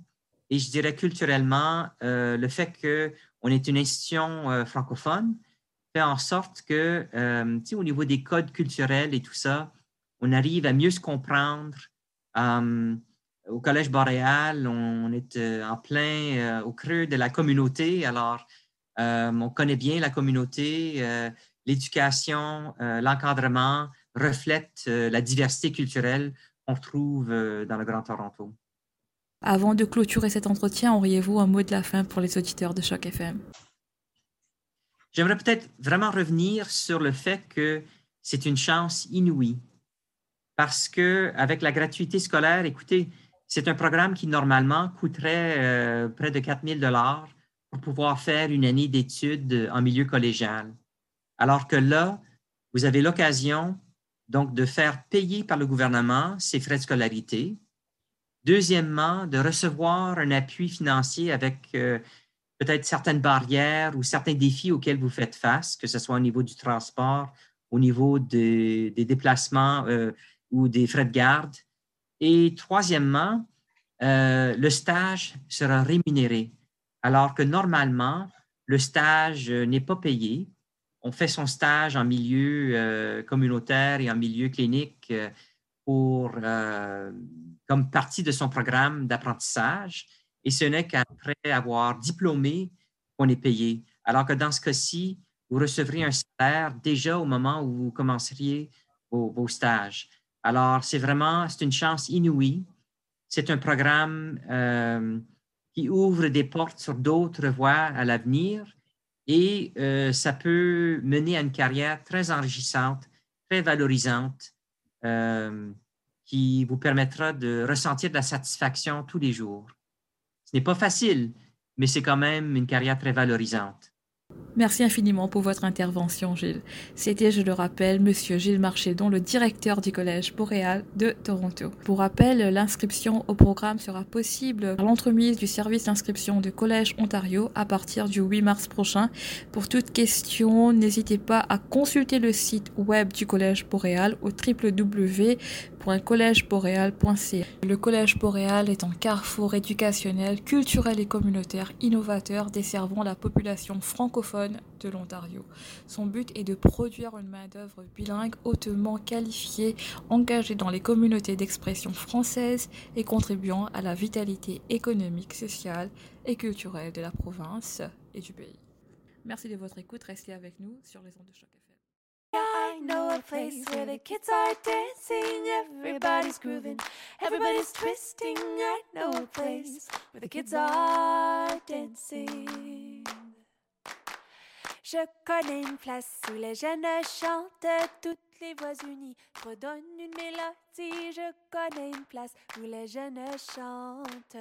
et 0.51 0.59
je 0.59 0.71
dirais 0.71 0.95
culturellement, 0.95 1.89
euh, 2.03 2.37
le 2.37 2.49
fait 2.49 2.73
qu'on 2.81 3.49
est 3.49 3.67
une 3.67 3.79
institution 3.79 4.51
euh, 4.51 4.65
francophone 4.65 5.35
fait 5.97 6.03
en 6.03 6.19
sorte 6.19 6.63
que, 6.63 7.07
au 7.75 7.85
niveau 7.85 8.05
des 8.05 8.23
codes 8.23 8.53
culturels 8.53 9.15
et 9.15 9.21
tout 9.21 9.35
ça, 9.35 9.73
on 10.21 10.33
arrive 10.33 10.67
à 10.67 10.73
mieux 10.73 10.91
se 10.91 11.01
comprendre. 11.01 11.77
au 12.37 13.61
Collège 13.61 13.91
boréal, 13.91 14.67
on 14.67 15.13
est 15.13 15.37
en 15.63 15.77
plein 15.77 16.63
au 16.63 16.73
creux 16.73 17.07
de 17.07 17.17
la 17.17 17.31
communauté, 17.31 18.05
alors 18.07 18.47
on 18.99 19.51
connaît 19.55 19.77
bien 19.77 20.01
la 20.01 20.11
communauté 20.11 21.03
l'éducation, 21.67 22.75
euh, 22.81 23.01
l'encadrement 23.01 23.89
reflètent 24.15 24.85
euh, 24.89 25.11
la 25.11 25.21
diversité 25.21 25.73
culturelle 25.73 26.33
qu'on 26.67 26.75
trouve 26.75 27.31
euh, 27.31 27.67
dans 27.67 27.77
le 27.77 27.85
Grand 27.85 28.03
Toronto. 28.03 28.55
Avant 29.43 29.75
de 29.75 29.85
clôturer 29.85 30.31
cet 30.31 30.47
entretien, 30.47 30.95
auriez-vous 30.95 31.39
un 31.39 31.47
mot 31.47 31.63
de 31.63 31.71
la 31.71 31.83
fin 31.83 32.05
pour 32.05 32.23
les 32.23 32.39
auditeurs 32.39 32.73
de 32.73 32.81
Choc 32.81 33.05
FM? 33.05 33.39
J'aimerais 35.17 35.39
peut-être 35.39 35.71
vraiment 35.79 36.11
revenir 36.11 36.69
sur 36.69 36.99
le 36.99 37.11
fait 37.11 37.49
que 37.49 37.83
c'est 38.21 38.45
une 38.45 38.59
chance 38.59 39.07
inouïe 39.11 39.57
parce 40.57 40.91
que 40.91 41.33
avec 41.37 41.63
la 41.63 41.73
gratuité 41.73 42.19
scolaire, 42.19 42.67
écoutez, 42.67 43.09
c'est 43.47 43.67
un 43.67 43.75
programme 43.75 44.13
qui 44.13 44.27
normalement 44.27 44.91
coûterait 44.91 46.11
près 46.17 46.31
de 46.31 46.39
4 46.39 46.67
000 46.67 46.81
dollars 46.81 47.29
pour 47.71 47.81
pouvoir 47.81 48.21
faire 48.21 48.51
une 48.51 48.67
année 48.67 48.89
d'études 48.89 49.71
en 49.73 49.81
milieu 49.81 50.05
collégial. 50.05 50.75
Alors 51.39 51.67
que 51.67 51.77
là, 51.77 52.21
vous 52.75 52.85
avez 52.85 53.01
l'occasion 53.01 53.79
donc 54.29 54.53
de 54.53 54.67
faire 54.67 55.03
payer 55.05 55.45
par 55.45 55.57
le 55.57 55.67
gouvernement 55.67 56.39
ces 56.39 56.61
frais 56.61 56.77
de 56.77 56.83
scolarité. 56.83 57.57
Deuxièmement, 58.45 59.27
de 59.27 59.39
recevoir 59.39 60.19
un 60.19 60.31
appui 60.31 60.69
financier 60.69 61.33
avec 61.33 61.69
euh, 61.75 62.01
peut-être 62.59 62.85
certaines 62.85 63.21
barrières 63.21 63.97
ou 63.97 64.03
certains 64.03 64.35
défis 64.35 64.73
auxquels 64.73 64.99
vous 64.99 65.11
faites 65.11 65.35
face, 65.35 65.77
que 65.77 65.87
ce 65.87 65.99
soit 65.99 66.17
au 66.17 66.21
niveau 66.21 66.43
du 66.43 66.55
transport, 66.55 67.33
au 67.71 67.79
niveau 67.79 68.19
des, 68.19 68.91
déplacements 68.91 69.85
euh, 69.87 70.13
ou 70.51 70.69
des 70.69 70.87
frais 70.87 71.05
de 71.05 71.11
garde. 71.11 71.55
Et 72.21 72.55
troisièmement, 72.57 73.47
euh, 74.03 74.55
le 74.57 74.71
stage 74.71 75.35
sera 75.49 75.83
rémunéré, 75.83 76.53
alors 77.03 77.35
que 77.35 77.43
normalement, 77.43 78.31
le 78.67 78.79
stage 78.79 79.51
n'est 79.51 79.81
pas 79.81 79.97
payé 79.97 80.49
on 81.03 81.13
fait 81.13 81.29
son 81.29 81.47
stage 81.47 81.95
en 81.95 82.05
milieu 82.05 82.73
euh, 82.75 83.23
communautaire 83.23 84.01
et 84.01 84.11
en 84.11 84.17
milieu 84.17 84.49
clinique 84.49 85.13
pour, 85.85 86.33
comme 87.69 87.91
partie 87.93 88.25
de 88.25 88.33
son 88.33 88.49
programme 88.49 89.07
d'apprentissage. 89.07 90.09
Et 90.47 90.51
ce 90.51 90.65
n'est 90.65 90.87
qu'après 90.87 91.35
avoir 91.51 91.99
diplômé 91.99 92.71
qu'on 93.19 93.29
est 93.29 93.37
payé. 93.37 93.85
Alors 94.05 94.25
que 94.25 94.33
dans 94.33 94.53
ce 94.53 94.61
cas-ci, 94.63 95.19
vous 95.51 95.59
recevrez 95.59 96.05
un 96.05 96.11
salaire 96.13 96.75
déjà 96.83 97.19
au 97.19 97.27
moment 97.27 97.63
où 97.63 97.75
vous 97.75 97.91
commenceriez 97.91 98.71
vos, 99.11 99.49
stages. 99.49 100.09
Alors, 100.43 100.85
c'est 100.85 100.99
vraiment, 100.99 101.49
c'est 101.49 101.65
une 101.65 101.73
chance 101.73 102.09
inouïe. 102.09 102.65
C'est 103.29 103.51
un 103.51 103.59
programme 103.59 104.39
qui 105.75 105.89
ouvre 105.89 106.29
des 106.29 106.45
portes 106.45 106.79
sur 106.79 106.95
d'autres 106.95 107.49
voies 107.49 107.73
à 107.73 108.05
l'avenir 108.05 108.65
et 109.27 109.73
euh, 109.77 110.13
ça 110.13 110.33
peut 110.33 111.01
mener 111.03 111.37
à 111.37 111.41
une 111.41 111.53
carrière 111.53 112.03
très 112.05 112.31
enrichissante, 112.31 113.09
très 113.51 113.61
valorisante, 113.61 114.55
euh, 115.05 115.73
qui 116.25 116.65
vous 116.65 116.77
permettra 116.77 117.33
de 117.33 117.65
ressentir 117.69 118.11
de 118.11 118.15
la 118.15 118.23
satisfaction 118.23 119.03
tous 119.03 119.19
les 119.19 119.33
jours. 119.33 119.67
N'est 120.57 120.63
pas 120.63 120.75
facile, 120.75 121.33
mais 121.77 121.87
c'est 121.87 122.01
quand 122.01 122.17
même 122.17 122.57
une 122.57 122.65
carrière 122.65 122.99
très 122.99 123.13
valorisante. 123.13 123.93
Merci 124.57 124.83
infiniment 124.83 125.29
pour 125.29 125.43
votre 125.43 125.65
intervention, 125.65 126.35
Gilles. 126.35 126.63
C'était, 126.95 127.31
je 127.31 127.43
le 127.43 127.53
rappelle, 127.53 128.01
Monsieur 128.01 128.39
Gilles 128.39 128.59
Marchédon, 128.59 129.11
le 129.11 129.21
directeur 129.21 129.83
du 129.83 129.93
Collège 129.93 130.35
Boréal 130.35 130.83
de 130.97 131.11
Toronto. 131.11 131.71
Pour 131.85 131.99
rappel, 131.99 132.39
l'inscription 132.55 133.23
au 133.29 133.35
programme 133.35 133.79
sera 133.79 134.03
possible 134.03 134.77
par 134.77 134.87
l'entremise 134.87 135.37
du 135.37 135.47
service 135.47 135.85
d'inscription 135.85 136.41
de 136.41 136.49
Collège 136.49 136.95
Ontario 136.97 137.51
à 137.55 137.67
partir 137.67 138.09
du 138.09 138.23
8 138.23 138.41
mars 138.41 138.67
prochain. 138.67 139.11
Pour 139.53 139.69
toute 139.69 139.93
question, 139.93 140.73
n'hésitez 140.73 141.19
pas 141.19 141.45
à 141.51 141.59
consulter 141.59 142.19
le 142.19 142.33
site 142.33 142.73
web 142.79 143.13
du 143.13 143.27
Collège 143.27 143.67
Boréal 143.67 144.17
au 144.23 144.31
www 144.31 145.37
Le 145.87 147.77
Collège 147.77 148.19
Boréal 148.19 148.69
est 148.69 148.83
un 148.83 148.91
carrefour 148.91 149.55
éducationnel, 149.55 150.43
culturel 150.43 150.99
et 150.99 151.07
communautaire 151.07 151.71
innovateur 151.81 152.51
desservant 152.51 153.05
la 153.05 153.15
population 153.15 153.81
francophone 153.81 154.61
de 154.81 154.89
l'Ontario. 154.89 155.45
Son 155.87 156.07
but 156.07 156.37
est 156.37 156.43
de 156.43 156.57
produire 156.57 157.17
une 157.19 157.29
main-d'œuvre 157.29 157.85
bilingue 157.95 158.35
hautement 158.43 158.97
qualifiée, 158.97 159.77
engagée 160.11 160.57
dans 160.57 160.71
les 160.71 160.81
communautés 160.81 161.37
d'expression 161.37 161.93
françaises 161.93 162.69
et 162.97 163.05
contribuant 163.05 163.67
à 163.67 163.81
la 163.81 163.95
vitalité 163.95 164.63
économique, 164.69 165.35
sociale 165.35 165.91
et 166.25 166.35
culturelle 166.35 166.93
de 166.93 167.01
la 167.01 167.13
province 167.13 167.81
et 168.13 168.21
du 168.21 168.33
pays. 168.33 168.59
Merci 169.25 169.49
de 169.49 169.55
votre 169.55 169.79
écoute. 169.79 170.03
Restez 170.03 170.33
avec 170.33 170.59
nous 170.59 170.81
sur 170.83 171.01
les 171.03 171.13
ondes 171.21 171.29
de 171.29 171.37
choc. 171.37 171.66
I 172.37 172.79
know 172.83 173.11
a 173.11 173.21
place 173.21 173.65
where 173.71 173.87
the 173.87 173.99
kids 173.99 174.29
are 174.29 174.55
dancing, 174.63 175.47
everybody's 175.81 176.39
grooving, 176.39 176.79
everybody's 177.21 177.73
twisting. 177.73 178.37
I 178.39 178.83
know 178.95 179.11
a 179.11 179.27
place 179.27 179.89
where 180.13 180.21
the 180.21 180.29
kids 180.29 180.53
are 180.55 181.61
dancing. 181.67 183.05
Je 184.83 185.05
connais 185.25 185.63
une 185.63 185.79
place 185.79 186.21
où 186.31 186.35
les 186.35 186.55
jeunes 186.55 186.87
chantent, 187.21 187.67
toutes 188.01 188.19
les 188.41 188.55
voix 188.55 188.75
unies. 188.85 189.17
Je 189.45 191.33
connais 191.51 191.91
une 191.91 192.05
place 192.05 192.35
où 192.59 192.63
les 192.63 192.87
jeunes 192.87 193.19
chantent. 193.53 194.37